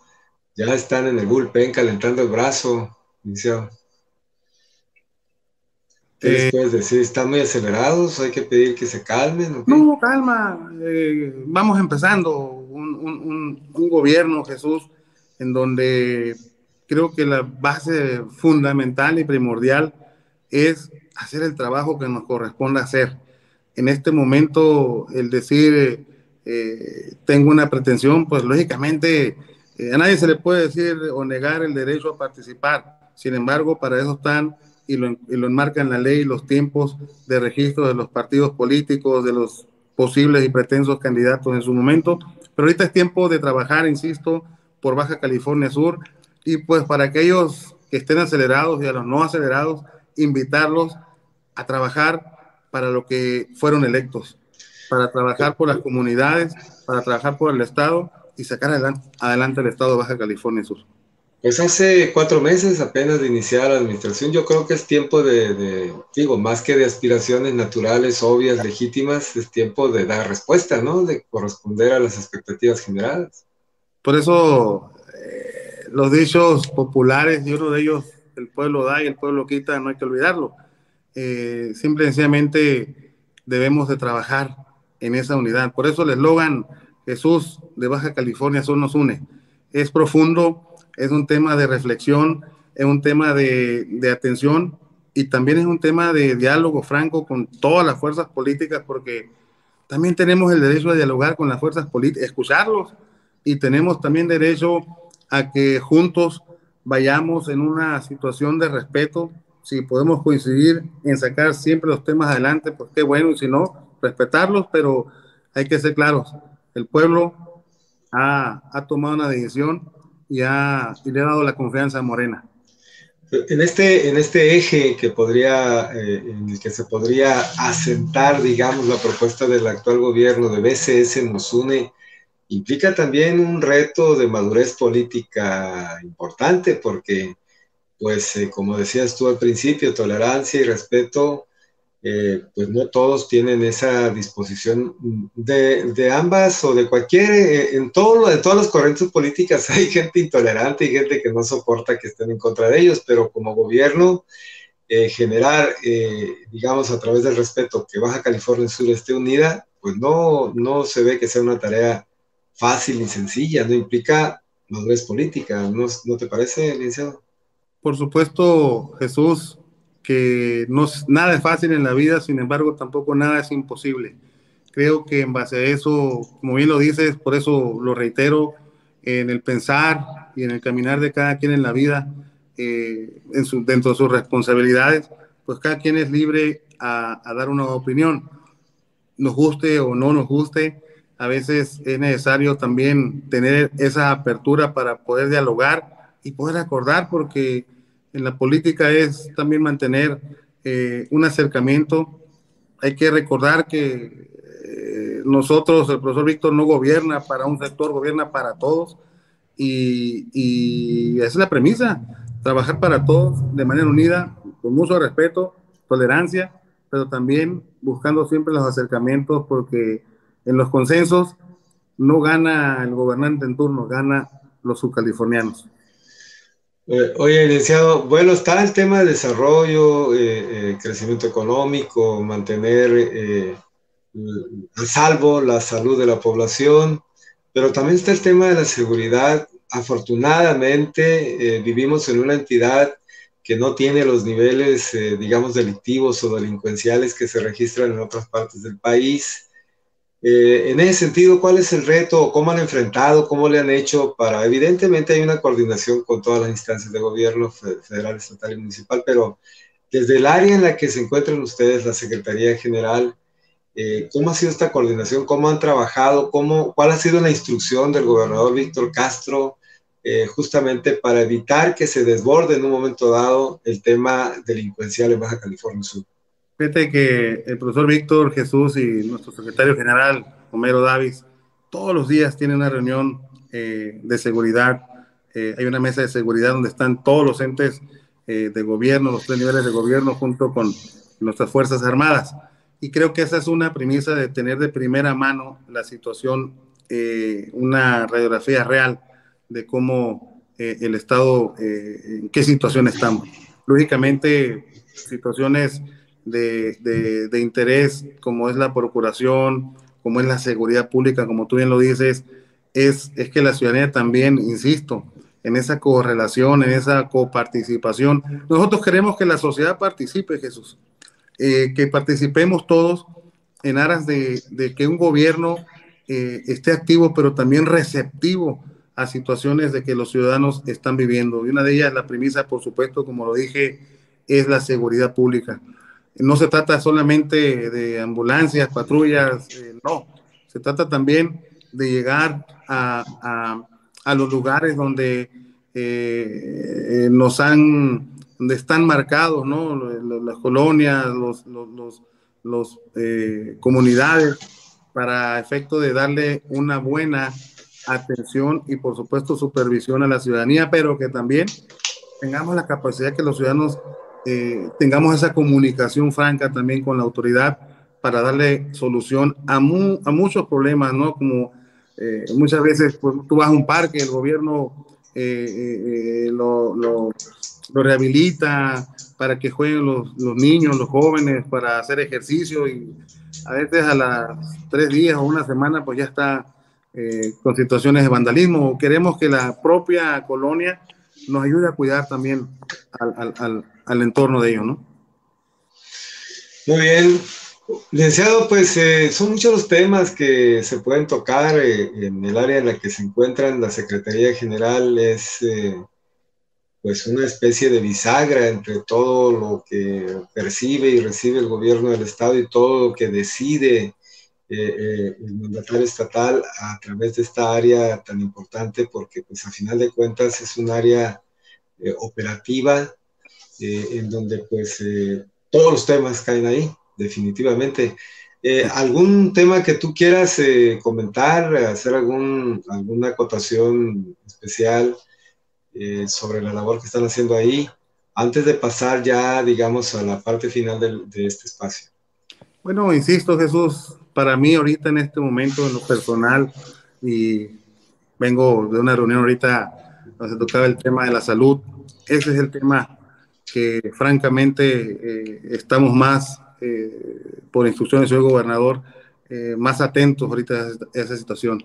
[0.55, 3.69] ya están en el bullpen calentando el brazo, iniciado.
[6.19, 7.01] ¿Qué les eh, decir?
[7.01, 8.21] ¿Están muy acelerados?
[8.21, 9.65] ¿Hay que pedir que se calmen?
[9.67, 10.71] No, calma.
[10.81, 14.89] Eh, vamos empezando un, gobierno, Jesús,
[15.37, 16.37] en donde
[16.87, 19.93] creo que la base fundamental y primordial
[20.49, 23.17] es hacer el trabajo que nos corresponde hacer.
[23.75, 26.05] En este momento, el decir
[26.45, 29.37] eh, tengo una pretensión, pues lógicamente
[29.91, 32.99] a nadie se le puede decir o negar el derecho a participar.
[33.15, 34.55] Sin embargo, para eso están
[34.85, 38.51] y lo, y lo enmarca en la ley los tiempos de registro de los partidos
[38.51, 42.19] políticos, de los posibles y pretensos candidatos en su momento.
[42.55, 44.43] Pero ahorita es tiempo de trabajar, insisto,
[44.81, 45.99] por Baja California Sur
[46.43, 49.83] y pues para aquellos que estén acelerados y a los no acelerados,
[50.15, 50.95] invitarlos
[51.55, 52.32] a trabajar
[52.73, 54.35] para lo que fueron electos,
[54.89, 56.55] para trabajar por las comunidades,
[56.87, 60.79] para trabajar por el Estado y sacar adelante, adelante el Estado de Baja California Sur.
[61.43, 65.93] Pues hace cuatro meses apenas de iniciar la administración, yo creo que es tiempo de,
[66.15, 71.03] digo, más que de aspiraciones naturales, obvias, legítimas, es tiempo de dar respuesta, ¿no?
[71.03, 73.45] De corresponder a las expectativas generadas.
[74.01, 78.05] Por eso eh, los dichos populares, y uno de ellos,
[78.35, 80.55] el pueblo da y el pueblo quita, no hay que olvidarlo.
[81.15, 84.57] Eh, simple y sencillamente debemos de trabajar
[84.99, 85.73] en esa unidad.
[85.73, 86.65] Por eso el eslogan
[87.05, 89.21] Jesús de Baja California Sur nos une.
[89.71, 92.45] Es profundo, es un tema de reflexión,
[92.75, 94.77] es un tema de, de, atención
[95.13, 99.29] y también es un tema de diálogo franco con todas las fuerzas políticas, porque
[99.87, 102.93] también tenemos el derecho a dialogar con las fuerzas políticas, escucharlos,
[103.43, 104.79] y tenemos también derecho
[105.29, 106.41] a que juntos
[106.83, 109.31] vayamos en una situación de respeto.
[109.63, 113.97] Si podemos coincidir en sacar siempre los temas adelante, pues qué bueno, y si no,
[114.01, 115.07] respetarlos, pero
[115.53, 116.33] hay que ser claros.
[116.73, 117.63] El pueblo
[118.11, 119.89] ha, ha tomado una decisión
[120.29, 122.45] y, ha, le ha dado la confianza a Morena.
[123.31, 128.85] En este, en este eje que podría, eh, en el que se podría asentar, digamos,
[128.87, 131.91] la propuesta del actual gobierno de BCS nos une,
[132.49, 137.35] implica también un reto de madurez política importante, porque,
[138.03, 141.47] pues, eh, como decías tú al principio, tolerancia y respeto
[142.01, 144.97] eh, pues no todos tienen esa disposición
[145.33, 150.19] de, ambas o de cualquier, eh, en todo de todas las corrientes políticas hay gente
[150.19, 154.25] intolerante y gente que no soporta que estén en contra de ellos, pero como gobierno,
[155.09, 155.75] generar,
[156.51, 161.01] digamos, a través del respeto que Baja California Sur esté unida, pues no, no se
[161.01, 162.07] ve que sea una tarea
[162.53, 167.22] fácil y sencilla, no implica madurez política, ¿no, ¿no te parece, licenciado?
[167.83, 169.59] Por supuesto, Jesús,
[170.01, 174.15] que no, nada es fácil en la vida, sin embargo tampoco nada es imposible.
[174.71, 178.53] Creo que en base a eso, como bien lo dices, por eso lo reitero,
[179.03, 182.07] en el pensar y en el caminar de cada quien en la vida,
[182.57, 185.09] eh, en su, dentro de sus responsabilidades,
[185.45, 188.29] pues cada quien es libre a, a, dar una opinión,
[189.17, 190.81] nos guste o no nos guste.
[191.17, 197.65] A veces es necesario también tener esa apertura para poder dialogar y poder acordar, porque
[198.13, 200.21] en la política es también mantener
[200.63, 202.19] eh, un acercamiento.
[202.81, 204.31] Hay que recordar que
[204.65, 208.97] eh, nosotros, el profesor Víctor no gobierna para un sector, gobierna para todos.
[209.57, 212.01] Y, y esa es la premisa,
[212.41, 215.55] trabajar para todos de manera unida, con mucho respeto,
[215.87, 216.53] tolerancia,
[216.89, 220.03] pero también buscando siempre los acercamientos porque
[220.45, 221.35] en los consensos
[221.97, 224.29] no gana el gobernante en turno, gana
[224.63, 225.67] los subcalifornianos.
[226.85, 233.57] Eh, oye, licenciado, bueno, está el tema de desarrollo, eh, eh, crecimiento económico, mantener
[234.75, 237.01] a salvo la salud de la población,
[237.53, 239.47] pero también está el tema de la seguridad.
[239.71, 242.95] Afortunadamente, vivimos en una entidad
[243.43, 248.61] que no tiene los niveles, digamos, delictivos o delincuenciales que se registran en otras partes
[248.61, 249.49] del país.
[250.25, 252.31] Eh, en ese sentido, ¿cuál es el reto?
[252.31, 253.27] ¿Cómo han enfrentado?
[253.27, 254.45] ¿Cómo le han hecho para...?
[254.45, 259.37] Evidentemente hay una coordinación con todas las instancias de gobierno, federal, estatal y municipal, pero
[259.91, 263.13] desde el área en la que se encuentran ustedes, la Secretaría General,
[263.75, 265.25] eh, ¿cómo ha sido esta coordinación?
[265.25, 266.31] ¿Cómo han trabajado?
[266.31, 269.57] ¿Cómo, ¿Cuál ha sido la instrucción del gobernador Víctor Castro
[270.03, 275.19] eh, justamente para evitar que se desborde en un momento dado el tema delincuencial en
[275.19, 276.05] Baja California Sur?
[276.63, 281.25] Fíjate que el profesor Víctor Jesús y nuestro secretario general, Homero Davis,
[281.69, 283.19] todos los días tienen una reunión
[283.51, 284.83] eh, de seguridad.
[285.33, 287.81] Eh, hay una mesa de seguridad donde están todos los entes
[288.27, 290.73] eh, de gobierno, los tres niveles de gobierno, junto con
[291.19, 292.33] nuestras Fuerzas Armadas.
[292.79, 296.53] Y creo que esa es una premisa de tener de primera mano la situación,
[297.51, 299.01] una radiografía real
[299.49, 303.27] de cómo el Estado, en qué situación estamos.
[303.65, 305.81] Lógicamente, situaciones
[306.25, 311.69] de, de, interés, como es la procuración, como es la seguridad pública, como tú bien
[311.69, 312.23] lo dices,
[312.73, 315.05] es, es que la ciudadanía también, insisto,
[315.43, 318.23] en esa correlación, en esa coparticipación.
[318.49, 320.77] Nosotros queremos que la sociedad participe, Jesús,
[321.37, 323.05] eh, que participemos todos
[323.63, 325.57] en aras de, de que un gobierno
[326.07, 328.63] eh, esté activo, pero también receptivo
[328.95, 331.45] a situaciones de que los ciudadanos están viviendo.
[331.45, 333.79] Y una de ellas, la premisa, por supuesto, como lo dije,
[334.27, 335.61] es la seguridad pública.
[336.15, 340.07] No se trata solamente de ambulancias, patrullas, eh, no.
[340.47, 343.03] Se trata también de llegar a,
[344.15, 345.31] los lugares donde
[345.73, 349.75] eh, eh, nos han, donde están marcados, ¿no?
[349.75, 352.79] Las colonias, los, los,
[353.59, 354.37] comunidades,
[354.93, 357.33] para efecto de darle una buena
[357.87, 361.47] atención y por supuesto supervisión a la ciudadanía, pero que también
[362.21, 363.79] tengamos la capacidad que los ciudadanos
[364.25, 367.57] eh, tengamos esa comunicación franca también con la autoridad
[368.01, 371.13] para darle solución a, muchos problemas, ¿no?
[371.13, 371.51] Como
[371.97, 377.09] eh, muchas veces pues, tú vas a un parque, el gobierno eh, lo, lo,
[377.73, 382.93] rehabilita para que jueguen los, niños, los jóvenes, para hacer ejercicio y
[383.45, 384.29] a veces a las
[384.69, 386.45] tres días o una semana pues ya está
[387.41, 388.77] con situaciones de vandalismo.
[388.77, 390.81] Queremos que la propia colonia
[391.29, 392.47] nos ayude a cuidar también
[392.99, 394.93] al entorno de ellos, ¿no?
[396.67, 397.21] Muy bien.
[397.91, 402.57] Licenciado, pues eh, son muchos los temas que se pueden tocar eh, en el área
[402.57, 403.61] en la que se encuentran.
[403.61, 405.75] La Secretaría General es eh,
[406.81, 412.01] pues una especie de bisagra entre todo lo que percibe y recibe el gobierno del
[412.01, 413.95] Estado y todo lo que decide
[414.49, 419.89] el mandatario estatal a través de esta área tan importante porque pues a final de
[419.89, 421.23] cuentas es un área
[421.97, 422.93] operativa
[423.65, 427.95] eh, en donde pues eh, todos los temas caen ahí, definitivamente.
[428.41, 430.37] Eh, ¿Algún tema que tú quieras
[430.81, 434.97] comentar, hacer algún, alguna acotación especial
[436.07, 437.69] sobre la labor que están haciendo ahí,
[438.13, 441.89] antes de pasar ya, digamos, a la parte final de, de este espacio?
[442.61, 446.51] Bueno, insisto, Jesús, para mí ahorita en este momento, en lo personal,
[447.01, 447.47] y
[448.19, 451.61] vengo de una reunión ahorita donde se tocaba el tema de la salud,
[452.07, 452.99] ese es el tema
[453.53, 458.81] que francamente eh, estamos más, eh, por instrucciones del gobernador,
[459.29, 461.63] eh, más atentos ahorita a esa situación.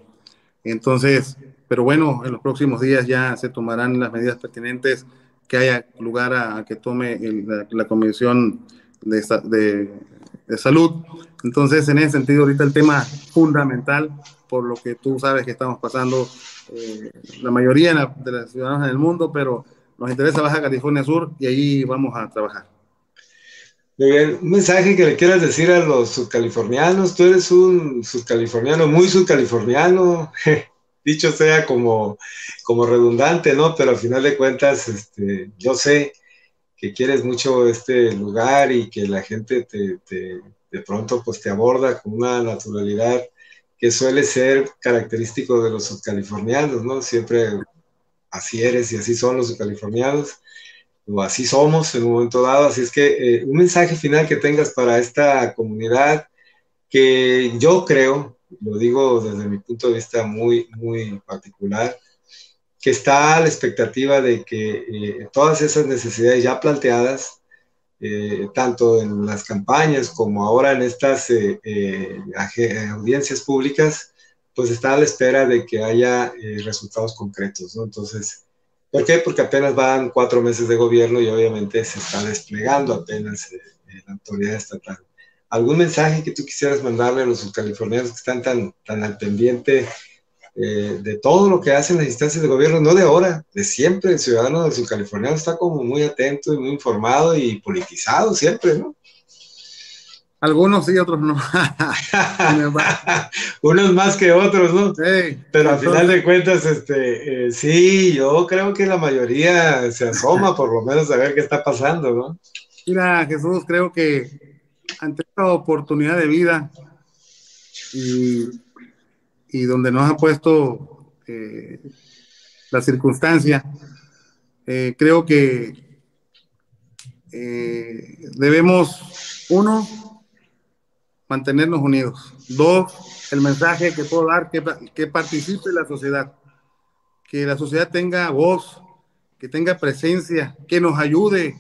[0.65, 5.07] Entonces, pero bueno, en los próximos días ya se tomarán las medidas pertinentes
[5.49, 7.19] que haya lugar a, que tome
[7.71, 8.61] la, Comisión
[9.01, 9.89] de,
[10.47, 11.03] de, Salud
[11.43, 14.11] Entonces, en ese sentido, ahorita el tema fundamental,
[14.47, 16.29] por lo que tú sabes que estamos pasando
[17.41, 19.65] la mayoría de las ciudadanos en el mundo, pero
[19.99, 22.67] nos interesa Baja California Sur y ahí vamos a trabajar.
[23.99, 27.17] Un mensaje que le quieras decir a los subcalifornianos.
[27.17, 30.33] Tú eres un subcaliforniano, muy subcaliforniano,
[31.05, 32.17] dicho sea como,
[32.63, 33.75] como redundante, ¿no?
[33.75, 36.13] Pero al final de cuentas, este, yo sé
[36.77, 40.41] que quieres mucho este lugar y que la gente te, te,
[40.71, 43.21] de pronto pues te aborda con una naturalidad
[43.77, 47.03] que suele ser característico de los subcalifornianos, ¿no?
[47.03, 47.49] Siempre
[48.31, 50.39] así eres y así son los subcalifornianos
[51.11, 52.67] o así somos en un momento dado.
[52.69, 56.29] Así es que eh, un mensaje final que tengas para esta comunidad
[56.91, 61.97] que yo creo, lo digo desde mi punto de vista muy, muy particular,
[62.81, 67.41] que está la expectativa de que eh, todas esas necesidades ya planteadas,
[68.01, 71.33] eh, tanto en las campañas como ahora en estas
[72.95, 74.08] audiencias públicas,
[74.59, 76.33] pues está a la espera de que haya
[76.65, 77.85] resultados concretos, ¿no?
[77.85, 78.49] Entonces,
[78.91, 79.19] ¿Por qué?
[79.19, 84.03] Porque apenas van cuatro meses de gobierno y obviamente se está desplegando apenas eh, eh,
[84.07, 84.99] la autoridad estatal.
[85.51, 89.87] ¿Algún mensaje que tú quisieras mandarle a los californianos que están tan, tan al pendiente
[90.55, 92.81] eh, de todo lo que hacen las instancias de gobierno?
[92.81, 94.13] No de ahora, de siempre.
[94.13, 98.95] El ciudadano de californiano está como muy atento y muy informado y politizado siempre, ¿no?
[100.41, 101.37] Algunos sí, otros no.
[103.63, 104.95] Unos más que otros, ¿no?
[104.95, 110.11] Sí, Pero al final de cuentas, este, eh, sí, yo creo que la mayoría se
[110.11, 112.39] asoma por lo menos a ver qué está pasando, ¿no?
[112.87, 114.61] Mira, Jesús, creo que
[115.01, 116.71] ante esta oportunidad de vida
[117.93, 118.47] y,
[119.65, 121.81] donde nos ha puesto eh,
[122.71, 123.65] la circunstancia,
[124.67, 125.89] eh, creo que
[128.37, 129.87] debemos, uno,
[131.29, 132.35] mantenernos unidos.
[132.49, 134.63] Dos, el mensaje que puedo dar, que,
[134.95, 136.33] que participe la sociedad,
[137.25, 138.83] que la sociedad tenga voz,
[139.39, 141.57] que tenga presencia, que nos ayude,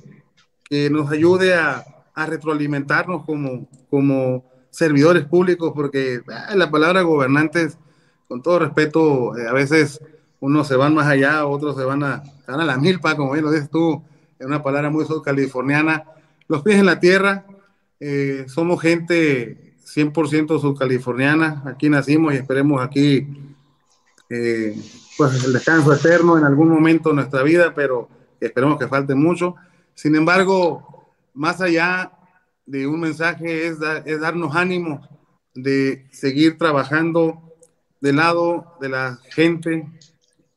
[0.64, 7.78] que nos ayude a, a retroalimentarnos como, como servidores públicos, porque ah, la palabra gobernantes,
[8.26, 10.00] con todo respeto, eh, a veces
[10.40, 13.50] unos se van más allá, otros se van a, a la milpa, como bien lo
[13.50, 14.02] dices tú,
[14.38, 16.04] es una palabra muy californiana,
[16.48, 17.44] los pies en la tierra,
[18.00, 23.26] eh, somos gente 100% subcaliforniana, aquí nacimos y esperemos aquí
[24.30, 24.76] eh,
[25.16, 28.08] pues el descanso eterno en algún momento de nuestra vida, pero
[28.40, 29.56] esperemos que falte mucho.
[29.94, 32.12] Sin embargo, más allá
[32.66, 35.00] de un mensaje es, es darnos ánimo
[35.54, 37.42] de seguir trabajando
[38.00, 39.88] del lado de la gente,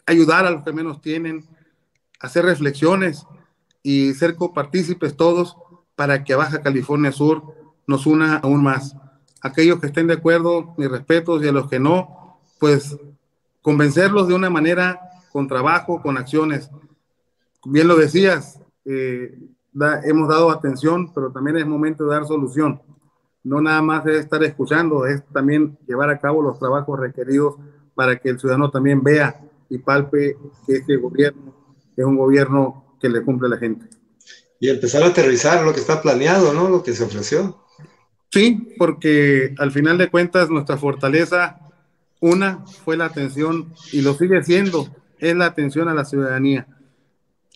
[0.06, 1.48] ayudar a los que menos tienen,
[2.20, 3.26] hacer reflexiones
[3.82, 5.58] y ser copartícipes todos
[6.02, 7.44] para que Baja California Sur
[7.86, 8.96] nos una aún más.
[9.40, 12.98] Aquellos que estén de acuerdo, mis respetos, y a los que no, pues
[13.62, 15.00] convencerlos de una manera
[15.32, 16.72] con trabajo, con acciones.
[17.66, 19.38] Bien lo decías, eh,
[20.04, 22.82] hemos dado atención, pero también es momento de dar solución.
[23.44, 27.58] No nada más es estar escuchando, es también llevar a cabo los trabajos requeridos
[27.94, 29.40] para que el ciudadano también vea
[29.70, 30.36] y palpe
[30.66, 31.54] que este gobierno
[31.96, 34.01] es un gobierno que le cumple a la gente
[34.62, 36.70] y empezar a aterrizar lo que está planeado, ¿no?
[36.70, 37.60] Lo que se ofreció.
[38.32, 41.60] Sí, porque al final de cuentas nuestra fortaleza,
[42.20, 46.68] una fue la atención y lo sigue siendo, es la atención a la ciudadanía.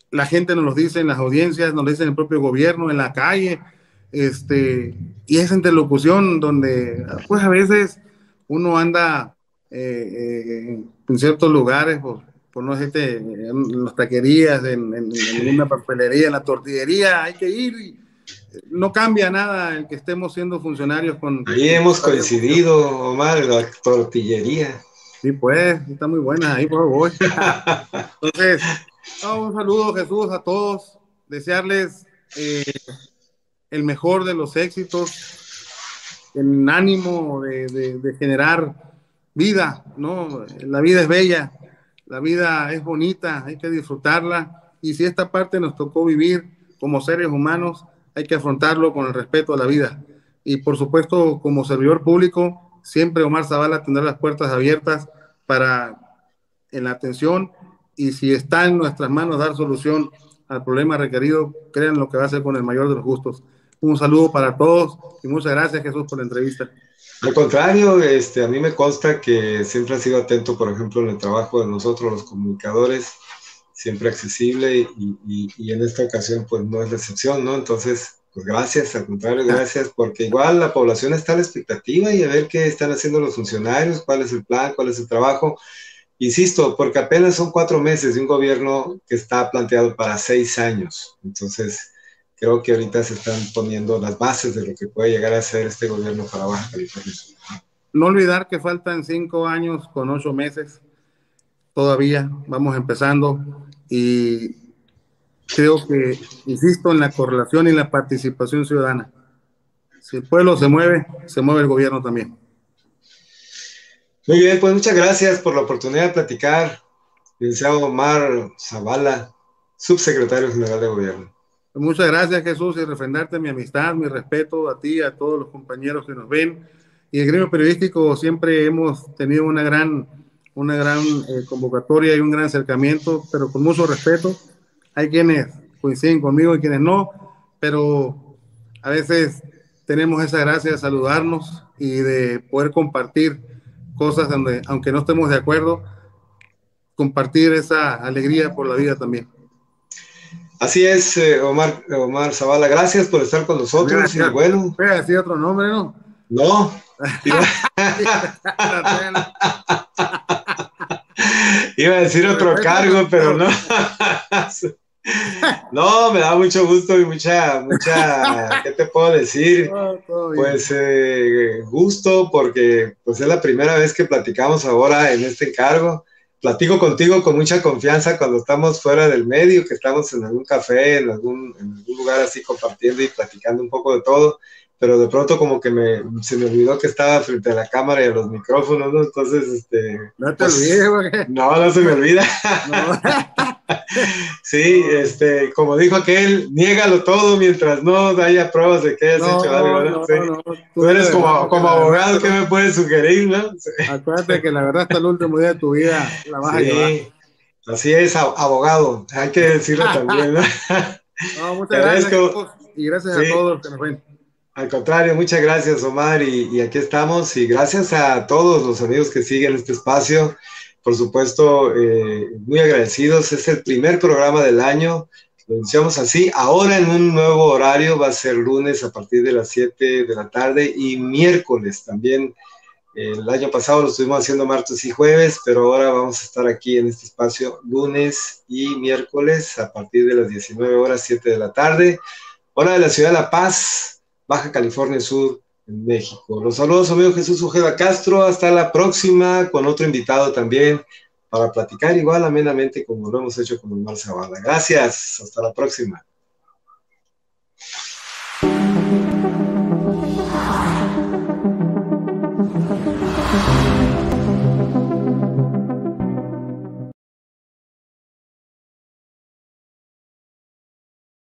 [0.09, 2.89] La gente nos lo dice en las audiencias, nos lo dice en el propio gobierno,
[2.89, 3.59] en la calle,
[4.11, 4.95] este,
[5.27, 7.99] y esa interlocución donde, pues a veces
[8.47, 9.35] uno anda
[9.69, 11.99] eh, eh, en ciertos lugares,
[12.55, 15.11] por no decirte, en las taquerías, en,
[15.45, 17.99] una papelería, en la tortillería, hay que ir y
[18.69, 21.43] no cambia nada el que estemos siendo funcionarios con...
[21.49, 24.81] Ahí hemos coincidido, Omar, la tortillería.
[25.21, 27.11] Sí, pues, está muy buena, ahí por voy.
[28.21, 28.61] Entonces,
[29.37, 30.97] un saludo Jesús a todos,
[31.27, 32.05] desearles
[32.37, 32.63] eh,
[33.69, 35.11] el mejor de los éxitos,
[36.33, 37.67] en ánimo de,
[38.01, 38.93] de generar
[39.33, 40.45] vida, ¿no?
[40.61, 41.51] La vida es bella
[42.05, 47.01] la vida es bonita, hay que disfrutarla y si esta parte nos tocó vivir como
[47.01, 50.03] seres humanos, hay que afrontarlo con el respeto a la vida.
[50.43, 55.09] Y por supuesto, como servidor público, siempre Omar Zavala tendrá las puertas abiertas
[55.45, 55.99] para
[56.71, 57.51] en la atención
[57.95, 60.11] y si está en nuestras manos dar solución
[60.47, 63.43] al problema requerido, crean lo que va a hacer con el mayor de los gustos.
[63.79, 66.69] Un saludo para todos y muchas gracias Jesús por la entrevista.
[67.21, 71.09] Al contrario, este, a mí me consta que siempre ha sido atento, por ejemplo, en
[71.09, 73.13] el trabajo de nosotros, los comunicadores,
[73.73, 77.55] siempre accesible y, y, en esta ocasión pues no es la excepción, ¿no?
[77.55, 82.23] Entonces, Pues gracias, al contrario, gracias, porque igual la población está a la expectativa y
[82.23, 85.57] a ver qué están haciendo los funcionarios, cuál es el plan, cuál es el trabajo.
[86.19, 91.17] Insisto, porque apenas son cuatro meses de un gobierno que está planteado para seis años.
[91.23, 91.91] Entonces,
[92.45, 95.65] creo que ahorita se están poniendo las bases de lo que puede llegar a ser
[95.65, 97.35] este gobierno para Baja California Sur.
[97.91, 100.79] No olvidar que faltan cinco años con ocho meses.
[101.73, 103.39] Todavía vamos empezando
[103.89, 104.55] y
[105.47, 109.11] creo que, insisto, en la correlación y la participación ciudadana.
[109.99, 112.37] Si el pueblo se mueve, se mueve el gobierno también.
[114.27, 116.79] Muy bien, pues muchas gracias por la oportunidad de platicar.
[117.39, 119.33] Licenciado Omar Zavala,
[119.77, 121.34] subsecretario general de gobierno.
[121.77, 126.05] Muchas gracias, Jesús, y refrendarte mi amistad, mi respeto a ti, a todos los compañeros
[126.05, 126.65] que nos ven.
[127.11, 130.07] Y el gremio periodístico siempre hemos tenido una gran,
[130.53, 134.33] una gran eh, convocatoria y un gran acercamiento, pero con mucho respeto.
[134.93, 135.47] Hay quienes
[135.81, 137.09] coinciden conmigo y quienes no,
[137.59, 138.37] pero
[138.81, 139.43] a veces
[139.83, 143.41] tenemos esa gracia de saludarnos y de poder compartir
[143.97, 145.83] cosas donde, aunque no estemos de acuerdo,
[146.95, 149.27] compartir esa alegría por la vida también.
[150.59, 154.15] Así es, eh, Omar, Omar Zavala, gracias por estar con nosotros.
[154.15, 154.75] y bueno.
[154.77, 155.95] Voy a decir otro nombre, ¿no?
[156.29, 156.71] No.
[161.77, 163.47] Iba a decir otro cargo, pero no.
[165.71, 169.69] No, me da mucho gusto y mucha, mucha, ¿qué te puedo decir?
[170.33, 176.05] Pues eh, gusto porque pues es la primera vez que platicamos ahora en este encargo.
[176.45, 180.99] Platico contigo con mucha confianza cuando estamos fuera del medio, que estamos en algún café,
[180.99, 184.39] en algún, en algún lugar así compartiendo y platicando un poco de todo
[184.77, 188.03] pero de pronto como que me, se me olvidó que estaba frente a la cámara
[188.03, 189.03] y a los micrófonos, ¿no?
[189.03, 190.11] Entonces, este...
[190.17, 191.29] No te pues, olvides.
[191.29, 192.23] No, no se me olvida.
[194.43, 199.55] sí, este, como dijo aquel, niégalo todo mientras no haya pruebas de que hayas hecho
[199.55, 200.05] algo, ¿no?
[200.25, 200.43] no,
[200.73, 203.51] Tú eres como, como abogado, ¿qué me puedes sugerir, no?
[203.89, 206.91] Acuérdate que la verdad hasta el último día de tu vida la vas a llevar.
[207.67, 210.41] Así es, abogado, hay que decirlo también, ¿no?
[211.39, 212.13] No, muchas gracias.
[212.75, 214.03] Y gracias a todos los que nos ven.
[214.55, 219.21] Al contrario, muchas gracias Omar y, aquí estamos y gracias a todos los amigos que
[219.21, 220.37] siguen este espacio.
[220.85, 223.33] Por supuesto, eh, muy agradecidos.
[223.33, 225.09] Es el primer programa del año.
[225.47, 226.29] Lo iniciamos así.
[226.31, 230.15] Ahora en un nuevo horario va a ser lunes a partir de las 7 de
[230.15, 232.35] la tarde y miércoles también.
[232.93, 236.77] El año pasado lo estuvimos haciendo martes y jueves, pero ahora vamos a estar aquí
[236.77, 241.51] en este espacio lunes y miércoles a partir de las 19 horas 7 de la
[241.51, 241.99] tarde.
[242.53, 246.43] Hora de la ciudad de La Paz, Baja California Sur, en México.
[246.43, 248.23] Los saludos, amigo Jesús Ojeda Castro.
[248.23, 250.81] Hasta la próxima con otro invitado también
[251.29, 254.39] para platicar igual amenamente como lo hemos hecho con Omar Zavala.
[254.41, 255.19] Gracias.
[255.21, 256.05] Hasta la próxima.